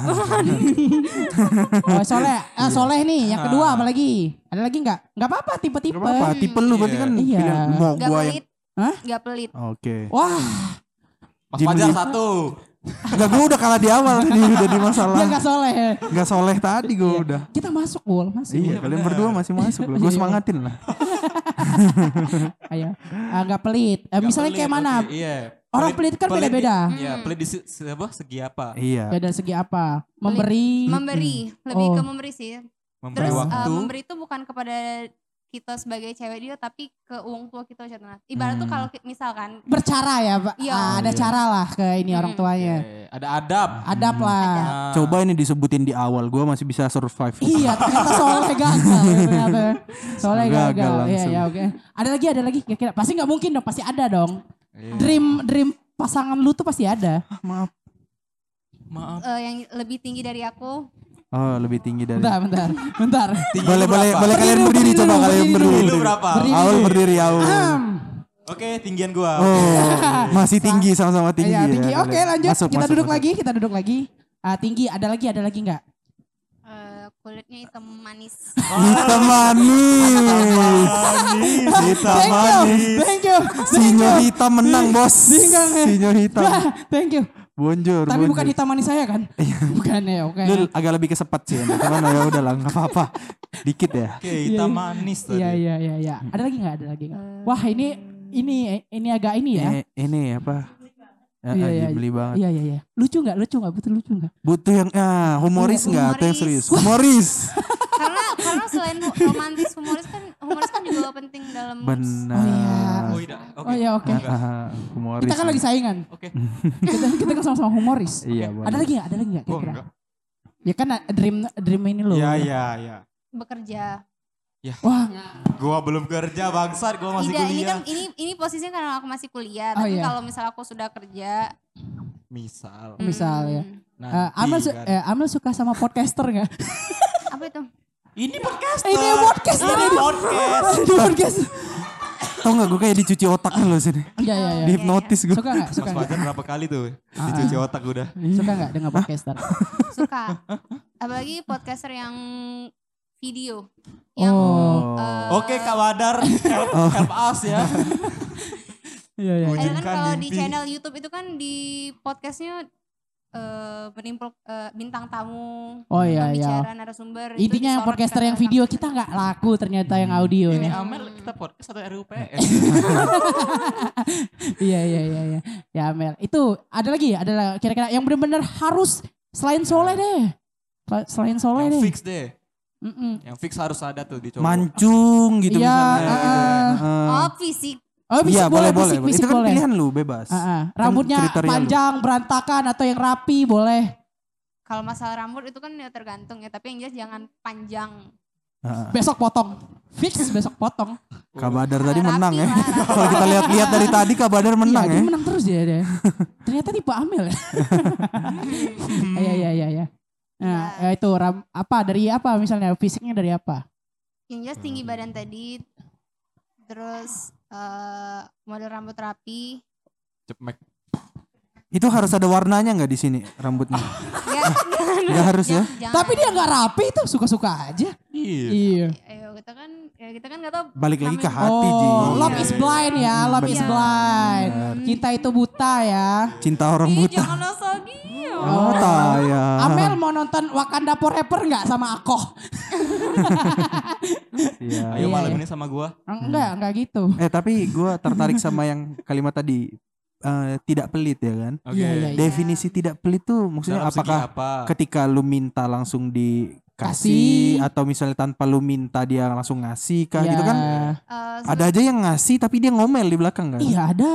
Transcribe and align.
Oh 1.84 2.02
soleh, 2.02 2.38
ah, 2.54 2.70
soleh 2.70 3.02
nih. 3.02 3.34
Yang 3.34 3.50
kedua 3.50 3.64
Ah. 3.64 3.74
apa 3.74 3.82
lagi? 3.84 4.38
Ada 4.46 4.60
lagi 4.62 4.78
nggak? 4.78 4.98
Nggak 5.12 5.28
apa-apa 5.28 5.52
tipe-tipe. 5.58 5.94
Gak 5.94 6.02
apa-apa, 6.04 6.26
tipe 6.38 6.58
lu 6.60 6.74
berarti 6.76 6.96
kan 6.96 7.10
Iya. 7.12 7.42
mau 7.72 7.92
Gak 7.92 7.98
yang 8.00 8.12
pelit. 8.14 8.44
Hah? 8.74 8.94
Gak 9.02 9.20
pelit. 9.22 9.50
Oke. 9.50 9.96
Wah, 10.08 10.38
Mas 11.50 11.58
Fajar 11.60 11.90
satu. 11.90 12.26
Enggak 12.84 13.28
gue 13.32 13.42
udah 13.48 13.58
kalah 13.58 13.80
di 13.80 13.88
awal 13.88 14.16
tadi 14.20 14.40
udah 14.60 14.68
di 14.68 14.78
masalah. 14.78 15.16
dia 15.16 15.26
nggak 15.32 15.44
soleh. 15.44 15.72
Enggak 16.04 16.28
soleh 16.28 16.56
tadi 16.60 16.92
gue 16.92 17.08
Iya. 17.08 17.22
udah. 17.24 17.40
Kita 17.48 17.68
masuk 17.72 18.02
bol, 18.04 18.28
masuk. 18.28 18.54
Iya, 18.54 18.76
kalian 18.76 19.00
berdua 19.00 19.28
masih 19.32 19.52
masuk 19.56 19.84
loh. 19.88 19.96
Gue 19.96 20.10
Iya. 20.12 20.16
semangatin 20.20 20.58
lah. 20.60 20.74
Ayo, 22.72 22.88
ah, 23.08 23.40
nggak 23.42 23.62
pelit. 23.62 24.00
Eh, 24.08 24.20
misalnya 24.20 24.52
pelit, 24.52 24.58
kayak 24.60 24.72
mana? 24.72 24.94
Iya. 25.08 25.36
Orang 25.74 25.90
pelit 25.96 26.14
kan 26.14 26.28
beda-beda. 26.28 26.76
Iya, 26.92 27.12
Hmm. 27.18 27.22
pelit 27.24 27.38
di 27.40 27.46
apa, 27.88 28.06
segi 28.12 28.38
apa? 28.38 28.66
Iya. 28.76 29.04
Beda 29.10 29.28
segi 29.32 29.52
apa? 29.52 30.04
Memberi. 30.20 30.86
Memberi, 30.86 31.36
lebih 31.64 31.88
Oh. 31.88 31.94
ke 31.96 32.02
memberi 32.04 32.30
sih. 32.30 32.60
Memberi 33.00 33.18
Terus 33.20 33.32
eh, 33.32 33.38
waktu. 33.42 33.70
memberi 33.72 34.00
itu 34.00 34.14
bukan 34.14 34.40
kepada 34.44 34.76
kita 35.54 35.78
sebagai 35.78 36.10
cewek 36.10 36.38
dia 36.40 36.54
tapi 36.56 36.90
ke 37.00 37.14
uang 37.16 37.46
tua 37.46 37.62
kita. 37.62 37.86
Ibarat 38.26 38.58
tuh 38.58 38.66
Hmm. 38.66 38.74
kalau 38.74 38.86
ki- 38.88 39.04
misalkan 39.04 39.62
bercara 39.62 40.18
ya, 40.18 40.34
Pak. 40.36 40.54
Iya. 40.58 40.72
Ah, 40.72 40.94
ada 40.98 41.08
Iya. 41.08 41.16
cara 41.16 41.42
lah 41.46 41.66
ke 41.70 41.86
ini 41.96 42.12
orang 42.12 42.34
Hmm. 42.34 42.40
tuanya. 42.40 42.76
Oke, 42.76 43.02
Ada 43.08 43.26
adab. 43.38 43.70
Adab 43.86 44.16
lah. 44.18 44.50
Ah. 44.58 44.92
Coba 44.92 45.22
ini 45.22 45.32
disebutin 45.32 45.84
di 45.84 45.94
awal, 45.94 46.26
gue 46.26 46.42
masih 46.44 46.64
bisa 46.64 46.88
survive. 46.88 47.38
Iya, 47.38 47.70
ternyata 47.78 48.10
soalnya 48.10 48.42
gagal. 48.50 48.74
ya, 48.74 49.14
ternyata. 49.22 49.62
Soalnya 50.16 50.44
Gagal 50.44 50.66
gagal. 50.74 50.94
Iya, 51.06 51.22
ya 51.24 51.40
oke. 51.46 51.64
Ada 51.94 52.08
lagi, 52.10 52.26
ada 52.26 52.42
lagi. 52.42 52.58
Kira-kira 52.60 52.90
pasti 52.90 53.10
nggak 53.12 53.30
mungkin 53.30 53.50
dong, 53.52 53.62
pasti 53.62 53.80
ada 53.80 54.04
dong. 54.06 54.42
Iya. 54.74 54.94
Dream, 54.98 55.24
dream 55.44 55.68
pasangan 55.94 56.34
lu 56.34 56.50
tuh 56.50 56.66
pasti 56.66 56.82
ada. 56.82 57.22
Maaf. 57.40 57.70
Maaf. 58.84 59.20
eh, 59.24 59.40
yang 59.40 59.56
lebih 59.74 59.98
tinggi 59.98 60.20
dari 60.20 60.40
aku 60.40 60.86
Oh, 61.34 61.58
lebih 61.58 61.82
tinggi 61.82 62.06
dari. 62.06 62.22
Bentar, 62.22 62.38
bentar, 62.38 62.68
bentar. 62.94 63.28
Tinggi 63.50 63.66
Boleh 63.66 63.86
boleh 63.86 64.06
berapa? 64.08 64.22
boleh 64.22 64.36
kalian 64.36 64.58
Berdiri, 64.62 64.90
coba 64.92 65.02
dulu, 65.04 65.18
kalian 65.20 65.46
berdiri 65.48 65.66
berdiri. 65.74 65.98
berapa? 65.98 66.28
Berdiri 66.30 66.54
Aul 66.54 66.76
berdiri 66.80 67.16
Aul. 67.18 67.42
Ahem. 67.42 67.82
Oke, 68.44 68.68
tinggian 68.78 69.10
gua. 69.10 69.32
Oh, 69.40 70.22
masih 70.32 70.58
tinggi 70.58 70.90
sama-sama 70.92 71.32
tinggi. 71.32 71.50
Iya, 71.50 71.66
tinggi. 71.66 71.90
ya, 71.90 71.98
Oke, 71.98 72.12
kalian. 72.12 72.26
lanjut. 72.30 72.50
Masuk, 72.50 72.68
kita 72.68 72.78
masuk, 72.78 72.92
duduk 72.92 73.02
masuk. 73.04 73.14
lagi, 73.16 73.30
kita 73.34 73.50
duduk 73.52 73.72
lagi. 73.72 73.98
Ah, 74.38 74.54
tinggi, 74.54 74.84
ada 74.86 75.06
lagi, 75.08 75.26
ada 75.26 75.40
lagi 75.40 75.58
nggak? 75.60 75.82
eh, 76.62 77.06
kulitnya 77.18 77.58
hitam 77.60 77.84
manis. 77.98 78.34
Hitam 78.84 79.22
manis. 79.24 80.88
Hitam 81.82 82.14
Thank 82.14 82.30
you, 82.30 82.60
manis. 82.62 82.82
thank 83.00 83.22
you. 83.22 83.38
Sinyo 83.66 84.10
hitam 84.20 84.50
menang 84.54 84.86
bos. 84.92 85.16
Ya. 85.34 85.62
Sinyo 85.82 86.10
hitam. 86.12 86.44
Thank 86.86 87.10
you. 87.10 87.22
Bonjur. 87.54 88.02
Tapi 88.10 88.26
bukan 88.26 88.46
hitam 88.50 88.66
manis 88.66 88.90
saya 88.90 89.06
kan? 89.06 89.30
bukan 89.78 90.02
ya, 90.02 90.26
oke. 90.26 90.42
Lu 90.42 90.66
agak 90.74 90.90
lebih 90.98 91.08
kesepat 91.14 91.40
sih. 91.46 91.62
Cuman 91.62 92.02
ya 92.02 92.20
udah 92.26 92.42
lah 92.42 92.52
nggak 92.58 92.72
apa-apa. 92.74 93.04
Dikit 93.62 93.94
ya. 93.94 94.18
Oke, 94.18 94.50
hitam 94.50 94.74
manis 94.74 95.22
tadi. 95.22 95.38
Iya, 95.38 95.50
iya, 95.54 95.74
iya, 95.78 95.94
iya. 96.02 96.16
Ada 96.34 96.42
lagi 96.50 96.56
nggak? 96.58 96.74
Ada 96.82 96.86
lagi 96.90 97.04
nggak? 97.14 97.22
Wah, 97.46 97.62
ini 97.70 97.86
ini 98.34 98.82
ini 98.90 99.08
agak 99.14 99.38
ini 99.38 99.50
ya. 99.62 99.70
Eh, 99.70 99.84
ini 100.02 100.34
apa? 100.34 100.66
Ya, 101.44 101.52
Iya, 101.54 101.68
iya, 101.70 101.88
beli 101.92 102.08
banget. 102.10 102.36
Iya, 102.40 102.48
iya, 102.50 102.62
iya. 102.64 102.80
Lucu 102.96 103.20
nggak? 103.20 103.36
Lucu 103.36 103.56
nggak? 103.60 103.72
Betul 103.76 103.90
lucu 104.00 104.10
nggak? 104.16 104.32
Butuh 104.40 104.74
yang 104.74 104.90
ah, 104.96 105.36
humoris 105.44 105.84
nggak 105.86 106.06
atau 106.18 106.24
yang 106.26 106.38
serius? 106.40 106.66
Humoris. 106.72 107.52
karena 108.44 108.66
selain 108.66 108.96
romantis 109.00 109.70
humoris 109.72 110.04
kan 110.04 110.22
humoris 110.38 110.68
kan 110.68 110.82
juga 110.82 111.08
penting 111.10 111.42
dalam 111.50 111.78
Benar. 111.80 113.02
Oh 113.08 113.18
iya. 113.18 113.38
Oh 113.56 113.72
iya, 113.72 113.90
oke. 113.96 114.10
Oh 114.10 114.14
iya, 114.14 114.20
oke. 114.20 114.28
Ah, 114.28 114.68
humoris. 114.92 115.22
Kita 115.24 115.34
kan 115.34 115.46
lagi 115.46 115.60
saingan. 115.60 115.96
Oke. 116.08 116.28
Kita 116.80 117.06
kita 117.16 117.30
kan 117.32 117.42
sama-sama 117.42 117.70
humoris. 117.70 118.22
Iya, 118.22 118.52
Ada 118.52 118.76
lagi 118.76 118.92
nggak? 118.94 119.06
Ada 119.06 119.16
lagi 119.16 119.30
nggak? 119.30 119.44
Kira-kira? 119.44 119.72
enggak. 119.72 119.86
Ya 120.64 120.74
kan 120.74 120.88
dream 121.10 121.36
dream 121.56 121.82
ini 121.86 122.02
loh. 122.02 122.16
Iya, 122.16 122.30
iya, 122.36 122.64
iya. 122.78 122.96
bekerja. 123.28 124.04
Wah, 124.80 125.04
Gua 125.60 125.76
belum 125.78 126.08
kerja 126.08 126.48
bangsat, 126.48 126.96
gua 126.96 127.20
masih 127.20 127.36
Tidak, 127.36 127.44
ini 127.44 127.52
kuliah. 127.52 127.68
kan 127.68 127.78
ini 127.84 128.04
ini 128.16 128.32
posisinya 128.32 128.72
karena 128.72 128.90
aku 128.96 129.04
masih 129.04 129.28
kuliah. 129.28 129.76
Oh, 129.76 129.84
Tapi 129.84 129.92
iya. 129.92 130.02
kalau 130.02 130.20
misal 130.24 130.44
aku 130.48 130.64
sudah 130.64 130.88
kerja, 130.88 131.52
Misal. 132.26 132.96
Misal 132.98 133.40
ya. 133.46 133.62
hmm, 133.62 134.02
eh, 134.02 134.08
Nanti 134.10 134.40
Amel 134.40 134.58
su- 134.58 134.72
kan. 134.72 134.84
eh, 134.88 135.02
Amel 135.04 135.28
suka 135.28 135.50
sama 135.52 135.70
podcaster 135.70 136.24
nggak? 136.26 136.48
apa 137.36 137.44
itu? 137.44 137.62
Ini 138.14 138.36
podcast. 138.38 138.82
Ini 138.86 139.08
podcaster 139.18 139.74
ini. 139.74 139.88
podcast. 139.90 140.70
Di 140.78 140.94
podcast. 140.94 141.36
Tau 142.44 142.52
gak 142.52 142.68
gue 142.68 142.78
kayak 142.78 142.96
dicuci 143.00 143.24
otaknya 143.24 143.64
loh 143.64 143.80
sini. 143.80 144.02
Iya, 144.20 144.34
iya, 144.34 144.50
iya. 144.54 144.64
Dihipnotis 144.68 145.20
gue. 145.24 145.34
Suka 145.34 145.50
nggak? 145.50 145.72
Suka 145.72 145.90
Mas? 145.90 145.96
Fajar 146.04 146.18
berapa 146.20 146.42
kali 146.44 146.64
tuh 146.68 146.92
Ah, 147.16 147.26
dicuci 147.26 147.54
otak 147.56 147.82
udah. 147.82 148.06
Suka 148.14 148.50
nggak 148.52 148.70
dengan 148.70 148.90
podcaster? 148.92 149.34
Suka. 149.90 150.22
Apalagi 151.00 151.42
podcaster 151.42 151.90
yang 151.90 152.14
video. 153.18 153.66
Yang 154.14 154.30
Oh. 154.30 154.94
eh, 154.94 155.26
Oke 155.34 155.54
Kak 155.56 155.74
Wadar, 155.74 156.16
help, 156.22 156.70
help 156.70 157.10
us 157.10 157.40
ya. 157.42 157.64
Iya, 159.16 159.34
iya. 159.40 159.46
Ada 159.48 159.70
kan 159.74 159.82
kalau 159.82 160.12
di 160.14 160.28
channel 160.28 160.64
YouTube 160.68 160.94
itu 160.94 161.08
kan 161.08 161.24
di 161.34 161.54
podcastnya 161.98 162.62
eh 163.34 163.62
menimpul 163.90 164.30
eh, 164.42 164.70
bintang 164.72 165.04
tamu, 165.04 165.82
Oh 165.86 166.00
iya, 166.00 166.30
iya. 166.30 166.46
pembicara, 166.54 166.70
narasumber. 166.72 167.28
Intinya 167.36 167.70
yang 167.72 167.82
podcaster 167.82 168.22
yang 168.22 168.34
video 168.34 168.62
kita 168.64 168.86
nggak 168.86 169.10
laku 169.10 169.50
ternyata 169.54 169.94
yang 169.96 170.10
audio 170.10 170.48
Ini 170.50 170.70
ya. 170.70 170.80
Amel 170.80 171.10
kita 171.12 171.32
podcast 171.32 171.68
atau 171.68 171.82
RUPS? 171.82 172.38
Iya 174.56 174.80
iya 174.82 175.00
iya 175.02 175.22
iya. 175.26 175.40
Ya 175.72 175.82
Amel. 175.90 176.14
Itu 176.18 176.58
ada 176.68 176.88
lagi 176.88 177.12
ada 177.12 177.58
kira-kira 177.58 177.88
yang 177.88 178.02
benar-benar 178.02 178.40
harus 178.40 179.02
selain 179.30 179.64
soleh 179.64 179.94
deh. 179.94 180.22
Sel- 180.84 181.08
Selain 181.08 181.36
soleh 181.36 181.62
yang 181.66 181.74
deh. 181.74 181.82
fix 181.82 181.96
deh. 182.00 182.26
Mm-mm. 182.78 183.24
Yang 183.24 183.36
fix 183.40 183.56
harus 183.56 183.80
ada 183.80 184.04
tuh 184.04 184.20
di 184.20 184.28
cowok. 184.28 184.44
Mancung 184.44 185.40
gitu 185.40 185.56
Iya, 185.56 185.72
misalnya. 185.72 186.12
ah, 186.12 186.68
Heeh. 186.76 187.06
Oh, 187.08 187.28
fisik. 187.34 187.78
Oh 188.14 188.22
Iya 188.22 188.46
bisa 188.46 188.46
boleh 188.46 188.70
boleh, 188.70 188.70
boleh. 188.70 188.94
fisik, 188.94 189.00
fisik 189.02 189.18
Itu 189.18 189.26
kan 189.26 189.34
boleh. 189.34 189.48
pilihan 189.50 189.70
lu 189.74 189.86
bebas. 189.90 190.28
Ah. 190.30 190.70
Kan 190.70 190.78
Rambutnya 190.78 191.18
lu. 191.18 191.50
panjang, 191.50 191.92
berantakan 191.98 192.62
atau 192.70 192.84
yang 192.86 192.98
rapi 192.98 193.38
boleh. 193.42 193.82
Kalau 194.62 194.80
masalah 194.80 195.18
rambut 195.20 195.42
itu 195.44 195.58
kan 195.58 195.74
ya 195.74 195.90
tergantung 195.90 196.38
ya, 196.38 196.48
tapi 196.48 196.70
yang 196.70 196.78
jelas 196.80 196.94
jangan 196.94 197.20
panjang. 197.42 197.90
Ah, 198.62 198.88
Besok 198.88 199.18
potong. 199.18 199.60
Fix 199.92 200.16
besok 200.30 200.56
potong. 200.56 200.96
Kabadar 201.36 201.82
tadi 201.82 202.00
Rapi 202.00 202.08
menang 202.08 202.32
ya. 202.32 202.46
Kalau 202.88 203.06
kita 203.10 203.26
lihat-lihat 203.28 203.68
dari 203.68 203.88
tadi 203.88 204.12
Kabadar 204.14 204.54
menang 204.54 204.86
iya, 204.86 204.94
ya. 204.94 204.96
dia 204.96 205.04
menang 205.04 205.22
terus 205.22 205.42
dia. 205.44 205.60
dia. 205.62 205.82
Ternyata 206.48 206.68
tipe 206.70 206.88
Amel 206.88 207.28
ya. 207.28 207.36
Iya 209.14 209.32
iya 209.34 209.50
iya 209.52 209.66
iya. 209.70 209.84
Nah, 210.34 210.76
ya 210.78 210.88
itu 210.92 211.08
ram, 211.08 211.44
apa 211.50 211.76
dari 211.82 212.08
apa 212.08 212.34
misalnya 212.36 212.74
fisiknya 212.74 213.12
dari 213.12 213.30
apa? 213.30 213.64
Yang 214.26 214.40
jelas 214.44 214.60
tinggi 214.60 214.82
badan 214.82 215.12
tadi, 215.12 215.60
terus 216.64 217.30
eh, 217.54 218.20
model 218.44 218.68
rambut 218.68 218.96
rapi. 218.96 219.62
Cepmek. 220.24 220.58
Itu 221.68 221.86
harus 221.88 222.10
ada 222.10 222.26
warnanya 222.26 222.70
nggak 222.72 222.88
di 222.88 222.98
sini 222.98 223.18
rambutnya? 223.36 223.78
Ya, 225.04 225.10
Nggak 225.10 225.26
harus 225.26 225.46
ya. 225.48 225.62
jangan- 225.78 225.94
Tapi 225.94 226.12
dia 226.14 226.28
nggak 226.30 226.48
rapi 226.48 226.84
tuh 226.90 227.04
suka-suka 227.04 227.50
aja. 227.66 227.92
Iya. 228.08 228.48
Iya. 228.50 228.86
Ayo 229.04 229.28
kita 229.34 229.52
kan, 229.52 229.83
ya 230.04 230.10
kita 230.12 230.26
kan 230.28 230.36
nggak 230.36 230.52
tahu. 230.52 230.64
Balik 230.76 231.00
lagi 231.00 231.16
ke 231.16 231.30
hati 231.30 231.68
Ji. 231.68 231.86
Oh, 231.88 232.20
love 232.20 232.36
is 232.36 232.50
blind 232.52 232.96
ya, 233.00 233.16
love 233.24 233.48
is 233.48 233.62
blind. 233.64 234.50
Cinta 234.84 235.08
itu 235.10 235.28
buta 235.32 235.74
ya. 235.80 236.10
Cinta 236.44 236.64
orang 236.68 236.88
Ih, 236.92 236.96
buta. 237.00 237.16
jangan 237.16 237.38
nostalgia. 237.40 238.36
Oh, 238.44 238.72
taya. 238.76 239.44
Amel 239.64 239.92
mau 239.96 240.12
nonton 240.12 240.44
Wakanda 240.52 240.92
Forever 241.00 241.40
nggak 241.48 241.64
sama 241.64 241.96
Akoh? 241.96 242.22
Iya. 244.58 244.98
Ayo 244.98 245.06
Iya, 245.06 245.14
malam 245.14 245.30
iya. 245.30 245.38
ini 245.38 245.46
sama 245.46 245.64
gua. 245.70 245.94
Enggak, 246.04 246.48
enggak 246.58 246.72
gitu. 246.74 247.02
Eh 247.16 247.30
tapi 247.30 247.70
gue 247.70 247.90
tertarik 248.02 248.36
sama 248.36 248.66
yang 248.66 248.98
kalimat 249.06 249.30
tadi 249.30 249.70
eh, 250.20 250.56
tidak 250.66 250.90
pelit 250.90 251.22
ya 251.22 251.34
kan. 251.38 251.54
Oke. 251.62 251.78
Iya, 251.78 251.88
iya, 251.94 252.08
iya. 252.10 252.18
Definisi 252.18 252.66
tidak 252.68 252.98
pelit 252.98 253.22
tuh 253.22 253.46
maksudnya 253.46 253.86
Dalam 253.86 253.92
apakah 253.94 254.20
apa? 254.26 254.50
ketika 254.66 255.06
lu 255.06 255.22
minta 255.22 255.64
langsung 255.64 256.10
dikasih 256.10 256.63
Kasih. 256.76 257.62
atau 257.62 257.82
misalnya 257.82 258.18
tanpa 258.18 258.42
lu 258.42 258.58
minta 258.58 259.02
dia 259.02 259.26
langsung 259.26 259.62
ngasih 259.62 260.06
kah 260.06 260.22
gitu 260.22 260.36
Iya. 260.36 260.44
kan? 260.44 260.58
Eh, 260.58 261.38
Ada 261.46 261.64
aja 261.68 261.80
yang 261.80 261.98
ngasih 262.00 262.36
tapi 262.36 262.58
dia 262.58 262.68
ngomel 262.68 263.06
di 263.06 263.16
belakang 263.16 263.54
kan. 263.54 263.60
Iya 263.60 263.80
ada. 263.88 264.12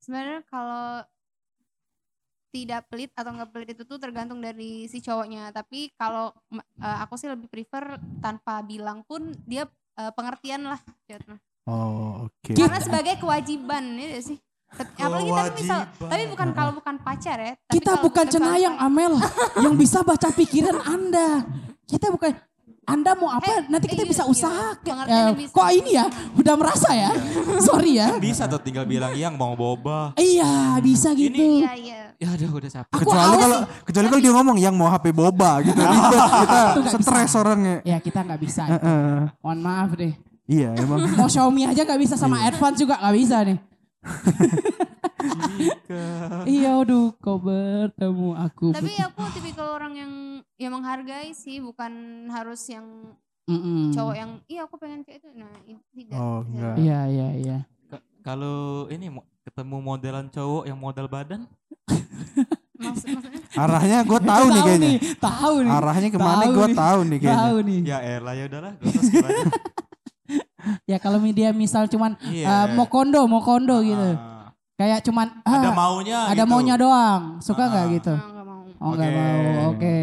sebenarnya 0.00 0.42
kalau 0.44 1.06
tidak 2.50 2.82
pelit 2.86 3.10
atau 3.12 3.30
nggak 3.30 3.50
pelit 3.50 3.68
itu 3.70 3.82
tuh 3.84 3.94
tergantung 3.96 4.38
dari 4.38 4.86
si 4.86 4.98
cowoknya 4.98 5.50
tapi 5.50 5.94
kalau 5.94 6.34
eh, 6.52 6.98
aku 7.00 7.14
sih 7.14 7.26
lebih 7.26 7.46
prefer 7.46 7.94
tanpa 8.18 8.58
bilang 8.60 9.02
pun 9.02 9.30
dia 9.44 9.66
eh, 9.94 10.10
pengertian 10.10 10.66
lah 10.66 10.78
gitu. 11.04 11.38
Oh, 11.64 12.26
oke. 12.26 12.50
Kita- 12.50 12.66
karena 12.66 12.80
sebagai 12.80 13.14
kewajiban 13.16 13.84
ya 13.94 14.18
sih 14.20 14.38
apalagi 14.78 15.30
tapi 15.34 15.50
misal 15.60 15.80
tapi 15.98 16.22
bukan 16.30 16.48
kalau 16.54 16.72
bukan 16.78 16.94
pacar 17.02 17.36
ya 17.42 17.52
tapi 17.66 17.74
Kita 17.78 17.92
bukan 17.98 18.24
cenayang 18.30 18.76
Amel 18.78 19.12
yang 19.58 19.74
bisa 19.74 20.00
baca 20.06 20.28
pikiran 20.30 20.78
Anda. 20.86 21.42
Kita 21.90 22.06
bukan 22.14 22.30
anda 22.90 23.14
mau 23.14 23.30
apa? 23.30 23.46
Eh, 23.46 23.60
Nanti 23.70 23.86
kita 23.86 24.02
iya, 24.02 24.10
bisa 24.10 24.22
iya. 24.26 24.32
usaha. 24.34 24.66
Pengertiannya 24.82 25.34
bisa. 25.38 25.52
kok 25.54 25.68
ini 25.70 25.90
ya? 25.94 26.04
Udah 26.34 26.54
merasa 26.58 26.90
ya? 26.90 27.10
Sorry 27.70 28.02
ya. 28.02 28.18
Bisa 28.18 28.50
tuh 28.50 28.58
tinggal 28.58 28.82
bilang 28.82 29.14
yang 29.14 29.38
mau 29.38 29.54
boba. 29.54 30.10
Iya 30.18 30.82
bisa 30.82 31.14
gitu. 31.14 31.38
iya 31.38 31.72
iya 31.78 32.00
Ya 32.18 32.28
udah 32.34 32.50
udah 32.50 32.70
capek. 32.70 32.92
Aku 32.92 33.00
kecuali 33.06 33.36
kalau 33.38 33.58
kecuali 33.86 34.06
kalau 34.10 34.22
dia 34.26 34.32
ngomong 34.34 34.56
yang 34.58 34.74
mau 34.74 34.90
HP 34.90 35.14
boba 35.14 35.62
gitu 35.64 35.80
ribet 35.80 36.20
kita 36.20 36.98
stres 37.00 37.32
orangnya 37.32 37.76
Ya 37.80 37.96
kita 38.02 38.26
nggak 38.26 38.40
bisa. 38.42 38.62
Mohon 39.40 39.58
maaf 39.62 39.90
deh. 39.94 40.12
iya 40.50 40.74
emang 40.74 40.98
Mau 41.14 41.30
Xiaomi 41.30 41.62
aja 41.70 41.86
nggak 41.86 42.00
bisa 42.02 42.18
sama 42.18 42.42
Advance 42.42 42.76
juga 42.82 42.98
nggak 42.98 43.14
bisa 43.16 43.36
nih. 43.46 43.58
Iya, 46.42 46.80
aduh, 46.80 47.12
kau 47.16 47.36
bertemu 47.36 48.30
aku. 48.34 48.72
tapi 48.72 48.96
aku 48.96 49.22
tipikal 49.30 49.68
orang 49.72 49.92
yang 49.94 50.12
yang 50.56 50.72
menghargai 50.72 51.30
sih 51.30 51.58
bukan 51.58 51.92
harus 52.28 52.60
yang 52.66 52.86
Mm-mm. 53.44 53.90
cowok 53.90 54.14
yang 54.14 54.30
iya 54.46 54.62
aku 54.62 54.76
pengen 54.76 55.02
kayak 55.02 55.18
itu 55.18 55.28
nah 55.34 55.50
itu 55.62 55.80
tidak 55.92 56.16
Oh, 56.16 56.40
enggak. 56.42 56.74
Iya, 56.76 56.98
iya, 57.06 57.28
iya. 57.34 57.58
Ka- 57.86 58.04
Kalau 58.22 58.56
ini 58.86 59.10
mo- 59.10 59.26
ketemu 59.42 59.76
modelan 59.78 60.26
cowok 60.28 60.64
yang 60.64 60.78
model 60.78 61.06
badan, 61.06 61.40
Maksud, 62.78 63.12
maksudnya 63.12 63.40
arahnya 63.54 63.98
gue 64.02 64.20
tahu 64.30 64.44
nih 64.46 64.62
kayaknya 64.62 64.90
Tahu 65.18 65.54
nih. 65.60 65.70
arahnya 65.70 66.08
ke 66.08 66.18
mana 66.18 66.44
gue 66.48 66.68
tahu 66.72 67.00
nih 67.04 67.18
kayaknya 67.18 67.40
Tahu 67.42 67.56
nih. 67.60 67.78
ya 67.82 67.98
elah 68.00 68.34
ya 68.34 68.44
udahlah, 68.46 68.72
aja. 68.78 69.44
Ya 70.84 70.96
kalau 70.96 71.20
dia 71.24 71.50
misal 71.50 71.86
cuman 71.86 72.14
Iya. 72.22 72.46
eh, 72.46 72.66
mau 72.72 72.86
kondo, 72.86 73.24
mau 73.24 73.40
kondo 73.40 73.78
gitu. 73.80 74.10
Ah, 74.14 74.52
Kayak 74.74 75.04
cuman 75.04 75.28
ada 75.42 75.68
ah, 75.68 75.74
maunya 75.74 76.18
ada 76.26 76.40
gitu. 76.40 76.48
maunya 76.48 76.74
doang. 76.74 77.22
Suka 77.38 77.66
nggak 77.66 77.84
Ah. 77.84 77.92
gitu? 77.92 78.14
nggak 78.16 78.44
mau 78.44 78.60
Oh 78.78 78.90
nggak 78.90 79.06
Oke. 79.06 79.18
mau. 79.18 79.40
Oke. 79.70 79.96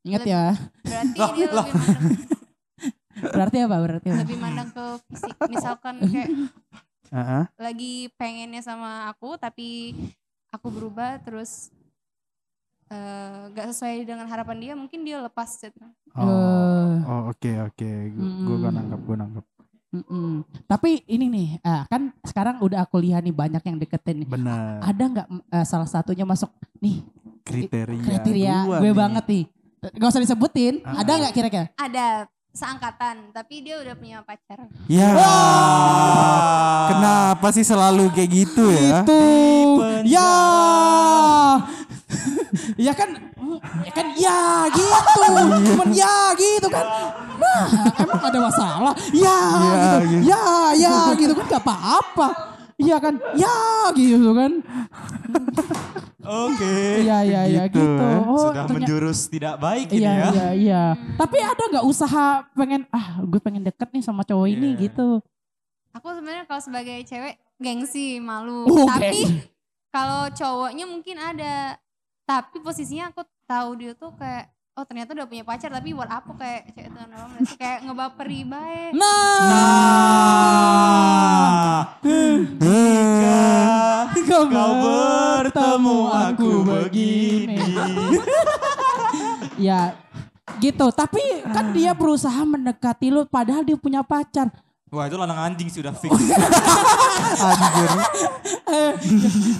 Ingat 0.00 0.22
ya. 0.24 0.44
berarti 0.82 1.12
dia 1.12 1.26
lebih 1.26 1.46
mandang 1.46 1.68
Berarti 3.34 3.56
apa? 3.60 3.76
Berarti 3.78 4.06
apa? 4.08 4.20
lebih 4.22 4.38
mandang 4.38 4.68
ke 4.70 4.84
fisik 5.06 5.36
misalkan 5.46 5.94
kayak 6.02 6.30
Heeh. 7.10 7.42
lagi 7.58 7.92
pengennya 8.14 8.60
sama 8.60 9.08
aku 9.08 9.34
tapi 9.34 9.92
aku 10.48 10.70
berubah 10.70 11.18
terus 11.20 11.68
eh, 12.86 13.40
gak 13.50 13.70
sesuai 13.70 14.02
dengan 14.02 14.24
harapan 14.24 14.56
dia 14.58 14.72
mungkin 14.74 15.02
dia 15.02 15.18
lepas 15.18 15.46
gitu. 15.58 15.78
oh 16.14 17.28
oke 17.28 17.50
oke 17.66 17.90
gue 18.10 18.56
Mm. 18.56 18.72
nangkap 18.72 19.00
gue 19.00 19.16
nangkap 19.16 19.46
Mm-mm. 19.90 20.46
Tapi 20.70 21.02
ini 21.10 21.26
nih, 21.26 21.48
ah, 21.66 21.82
kan 21.90 22.14
sekarang 22.22 22.62
udah 22.62 22.86
aku 22.86 23.02
lihat 23.02 23.26
nih 23.26 23.34
banyak 23.34 23.58
yang 23.58 23.74
deketin 23.74 24.22
nih. 24.22 24.28
benar 24.30 24.78
Ada 24.86 25.04
nggak 25.10 25.26
eh, 25.50 25.66
salah 25.66 25.88
satunya 25.90 26.22
masuk 26.22 26.50
nih 26.78 27.02
kriteria 27.42 27.98
kriteria 28.06 28.56
gue 28.70 28.78
nih. 28.86 28.94
banget 28.94 29.24
nih. 29.26 29.44
Gak 29.80 30.08
usah 30.12 30.22
disebutin. 30.22 30.74
Ada 30.84 31.12
nggak 31.18 31.34
kira-kira? 31.34 31.66
Ada 31.74 32.28
seangkatan, 32.50 33.30
tapi 33.30 33.62
dia 33.62 33.78
udah 33.78 33.94
punya 33.94 34.18
pacar. 34.26 34.66
Ya. 34.90 35.14
Kenapa 36.90 37.46
sih 37.54 37.62
selalu 37.62 38.10
kayak 38.10 38.30
gitu 38.30 38.64
ya? 38.74 39.06
Itu. 39.06 39.22
Ya. 40.06 40.32
ya 42.74 42.92
kan 42.96 43.08
ya 43.86 43.92
kan 43.94 44.06
ya 44.18 44.40
gitu. 44.74 44.90
Cuman 45.74 45.88
ya 45.94 46.14
gitu 46.34 46.68
kan. 46.68 46.86
Nah, 47.40 47.64
emang 48.02 48.20
ada 48.20 48.38
masalah? 48.42 48.94
Ya, 49.14 49.38
Ya, 49.40 49.62
gitu. 49.62 49.96
gitu. 50.10 50.22
Ya, 50.26 50.44
ya 50.74 50.94
gitu 51.14 51.32
kan 51.38 51.44
gak 51.46 51.62
apa-apa. 51.62 52.28
Iya 52.80 52.96
kan? 52.98 53.14
Ya 53.38 53.56
gitu 53.94 54.30
kan. 54.34 54.52
Oke. 56.30 56.74
Iya, 57.00 57.18
iya, 57.22 57.42
iya 57.44 57.62
Gitu, 57.66 57.76
gitu. 57.76 57.94
ya. 58.00 58.18
Oh, 58.22 58.38
Sudah 58.40 58.54
ternyata- 58.62 58.74
menjurus 58.76 59.20
tidak 59.26 59.54
baik 59.56 59.86
ini 59.90 60.00
Iya, 60.00 60.12
ya. 60.12 60.28
iya, 60.28 60.48
iya. 60.54 60.84
Tapi 61.14 61.36
ada 61.36 61.62
nggak 61.68 61.84
usaha 61.84 62.26
pengen 62.52 62.86
ah 62.88 63.18
gue 63.20 63.38
pengen 63.38 63.62
deket 63.62 63.88
nih 63.90 64.00
sama 64.00 64.22
cowok 64.22 64.46
ini 64.48 64.68
Iya. 64.72 64.80
gitu. 64.86 65.08
Aku 65.90 66.06
sebenarnya 66.08 66.46
kalau 66.46 66.62
sebagai 66.62 67.02
cewek 67.02 67.34
gengsi, 67.56 68.16
malu. 68.18 68.62
Oh, 68.64 68.86
tapi 68.86 69.10
geng- 69.20 69.42
kalau 69.88 70.30
cowoknya 70.30 70.86
mungkin 70.86 71.16
ada. 71.16 71.74
Tapi 72.22 72.62
posisinya 72.62 73.10
aku 73.10 73.26
tahu 73.42 73.74
dia 73.76 73.92
tuh 73.92 74.14
kayak 74.14 74.46
oh 74.78 74.84
ternyata 74.86 75.10
udah 75.12 75.26
punya 75.26 75.42
pacar 75.42 75.70
tapi 75.72 75.90
buat 75.90 76.06
apa 76.06 76.30
kayak 76.38 76.70
cewek 76.74 76.88
itu 76.88 76.98
normal 76.98 77.42
kayak 77.58 77.78
ngebaperi 77.84 78.40
baik. 78.46 78.92
Nah, 78.94 79.40
Nah, 82.60 84.06
kau 84.26 84.44
kau 84.46 84.72
bertemu 84.78 85.98
aku 86.08 86.50
begini. 86.62 87.58
ya 89.66 89.94
gitu. 90.62 90.86
Tapi 90.94 91.44
kan 91.50 91.72
dia 91.74 91.92
berusaha 91.92 92.42
mendekati 92.46 93.10
lu 93.10 93.26
padahal 93.26 93.66
dia 93.66 93.76
punya 93.76 94.00
pacar. 94.06 94.48
Wah 94.90 95.06
itu 95.06 95.14
lanang 95.14 95.38
anjing 95.38 95.70
sih 95.70 95.78
udah 95.78 95.94
fix. 95.94 96.10
Anjir. 97.46 97.90
Eh, 98.66 98.92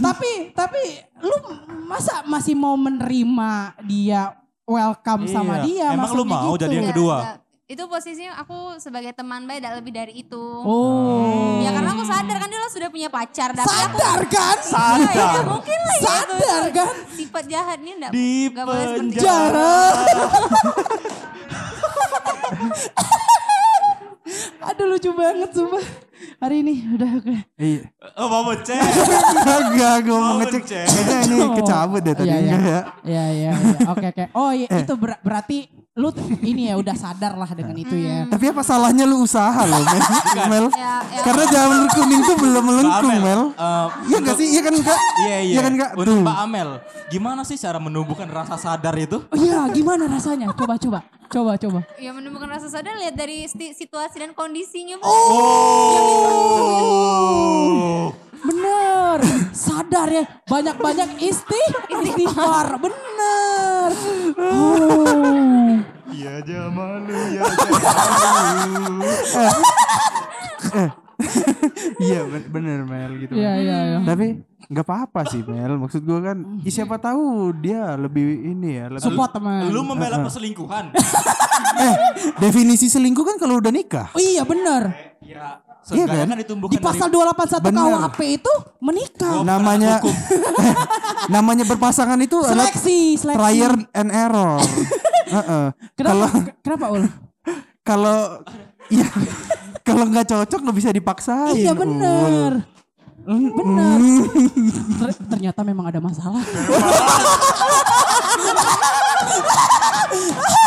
tapi 0.03 0.31
tapi 0.51 0.83
lu 1.23 1.37
masa 1.87 2.27
masih 2.27 2.59
mau 2.59 2.75
menerima 2.75 3.79
dia 3.87 4.35
welcome 4.71 5.27
sama 5.27 5.55
Iya. 5.61 5.67
dia 5.67 5.87
Emang 5.93 6.15
lu 6.15 6.23
mau 6.23 6.55
gitu. 6.55 6.63
jadi 6.63 6.71
yang 6.73 6.87
Enggak, 6.87 6.97
kedua? 6.97 7.17
enggak. 7.19 7.37
Itu 7.67 7.87
posisinya 7.87 8.35
aku 8.35 8.59
sebagai 8.79 9.15
teman 9.15 9.47
baik 9.47 9.63
tidak 9.63 9.75
lebih 9.79 9.93
dari 9.93 10.13
itu. 10.17 10.43
Oh. 10.59 11.63
Ya 11.63 11.71
karena 11.71 11.95
aku 11.95 12.03
sadar 12.03 12.37
kan 12.37 12.51
dia 12.51 12.59
lo 12.59 12.67
sudah 12.67 12.91
punya 12.91 13.07
pacar. 13.07 13.55
Tapi 13.55 13.63
aku 13.63 13.95
Sadar 13.95 14.21
kan? 14.27 14.57
Iya, 14.59 15.07
ya, 15.15 15.43
mungkin 15.47 15.79
lah 15.81 15.95
ya. 15.95 16.03
Sadar 16.03 16.63
kan? 16.73 16.95
Sifat 17.11 17.45
jahatnya 17.47 17.93
enggak, 17.95 18.11
Di 18.11 18.51
enggak 18.51 18.67
boleh 18.67 18.85
seperti 18.85 19.07
itu. 19.07 19.23
penjara. 19.23 19.75
Aduh 24.61 24.87
lucu 24.87 25.11
banget 25.11 25.51
sumpah. 25.51 25.85
Hari 26.37 26.61
ini 26.61 26.85
udah 26.93 27.11
oke. 27.17 27.33
Iya. 27.57 27.81
Oh 28.15 28.29
mau 28.29 28.53
cek. 28.53 28.77
Enggak, 29.41 29.95
gue 30.05 30.13
mau 30.15 30.37
ngecek. 30.37 30.61
ngecek. 30.61 30.85
Kayaknya 30.87 31.17
ini 31.25 31.37
kecabut 31.57 32.01
deh 32.01 32.15
tadi 32.15 32.29
Iya, 32.29 32.37
iya. 32.37 32.53
enggak 32.53 32.61
ya? 32.63 32.81
Iya 33.03 33.25
iya 33.27 33.51
iya. 33.51 33.79
Oke 33.89 34.07
oke. 34.07 34.25
Oh 34.33 34.51
iya 34.53 34.67
itu 34.69 34.95
ber- 34.95 35.21
berarti 35.21 35.59
lu 35.91 36.09
ini 36.41 36.69
ya 36.69 36.77
udah 36.77 36.93
sadar 36.95 37.35
lah 37.35 37.49
dengan 37.51 37.73
itu 37.75 37.93
ya. 37.93 38.25
Tapi 38.27 38.45
apa 38.47 38.61
salahnya 38.61 39.05
lu 39.05 39.21
usaha 39.21 39.65
loh, 39.65 39.81
Mel? 39.83 40.01
Mel? 40.47 40.67
Ya, 40.71 40.95
ya. 41.03 41.23
Karena 41.25 41.45
jamur 41.47 41.85
kuning 41.91 42.23
tuh 42.23 42.37
belum 42.37 42.65
melengkung, 42.65 43.17
Mel. 43.19 43.43
eh, 43.51 43.87
Iya 44.07 44.17
enggak 44.19 44.37
sih? 44.37 44.47
Iya 44.51 44.61
kan 44.61 44.75
enggak? 44.75 44.99
Iya 45.19 45.37
iya. 45.41 45.53
Iya 45.53 45.61
kan 45.61 45.73
enggak? 45.73 45.91
Untuk. 45.95 46.17
Mbak 46.21 46.37
Amel, 46.39 46.69
gimana 47.09 47.41
sih 47.43 47.57
cara 47.57 47.77
menumbuhkan 47.77 48.29
rasa 48.29 48.55
sadar 48.55 48.93
itu? 48.95 49.25
Oh 49.25 49.37
iya 49.37 49.65
gimana 49.69 50.05
rasanya? 50.05 50.53
Coba 50.53 50.77
coba. 50.77 51.01
Coba 51.31 51.55
coba. 51.55 51.81
Ya 51.95 52.11
menemukan 52.11 52.49
rasa 52.49 52.67
sadar 52.67 52.97
lihat 52.97 53.15
dari 53.15 53.47
situasi 53.47 54.19
dan 54.19 54.35
kondisinya. 54.51 54.99
Bu. 54.99 55.07
Oh. 55.07 55.31
Bener. 58.43 59.23
Sadar 59.55 60.11
ya. 60.11 60.27
Banyak-banyak 60.51 61.23
isti 61.23 61.63
istighfar. 61.87 62.83
Bener. 62.83 63.95
Oh. 64.35 65.79
Iya 66.11 66.43
aja 66.43 66.67
malu 66.67 67.15
ya. 67.31 67.47
Iya 71.99 72.21
ben- 72.25 72.49
bener 72.51 72.81
Mel 72.83 73.13
gitu. 73.19 73.33
Iya 73.33 73.53
iya 73.57 73.77
iya. 73.87 73.99
Tapi 74.03 74.41
nggak 74.67 74.85
apa-apa 74.85 75.21
sih 75.27 75.41
Mel. 75.43 75.77
Maksud 75.77 76.01
gue 76.01 76.19
kan, 76.19 76.37
ya 76.61 76.71
siapa 76.73 76.97
tahu 76.97 77.53
dia 77.55 77.95
lebih 77.95 78.25
ini 78.47 78.77
ya. 78.77 78.87
Lebih, 78.89 79.05
Support 79.05 79.31
teman. 79.33 79.69
Lu 79.69 79.81
membela 79.83 80.21
perselingkuhan. 80.21 80.93
eh 81.81 81.95
definisi 82.39 82.87
selingkuh 82.87 83.25
kan 83.25 83.37
kalau 83.37 83.59
udah 83.59 83.69
nikah. 83.69 84.09
Oh 84.11 84.21
iya 84.21 84.43
bener. 84.43 85.13
Ya, 85.21 85.61
Iya 85.91 86.05
seenggaknya 86.07 86.17
kan? 86.19 86.29
kan 86.29 86.39
ditumbuhkan 86.39 86.73
Di 86.73 86.79
pasal 86.79 87.09
281 87.09 87.61
Bener. 87.63 87.83
KUHP 87.83 88.21
itu 88.35 88.53
menikah. 88.79 89.33
Oh, 89.35 89.45
namanya 89.45 89.99
namanya 91.35 91.65
berpasangan 91.65 92.19
itu 92.19 92.37
adalah 92.39 92.69
Seleksi, 92.69 93.17
seleksi. 93.17 93.39
trial 93.39 93.75
and 93.91 94.11
error. 94.11 94.61
Heeh. 95.35 95.67
Kenapa? 95.95 96.27
Kenapa 96.61 96.85
Ul? 96.91 97.05
Kalau 97.81 98.45
ya 98.87 99.07
kalau 99.91 100.07
nggak 100.07 100.27
cocok 100.27 100.61
nggak 100.63 100.77
bisa 100.79 100.91
dipaksain. 100.95 101.57
Iya 101.57 101.73
Ul. 101.73 101.79
bener. 101.79 102.53
Mm, 103.21 103.53
Bener. 103.53 103.99
mm. 104.01 104.97
Ter- 104.97 105.21
ternyata 105.29 105.61
memang 105.61 105.87
ada 105.87 106.01
masalah. 106.01 106.41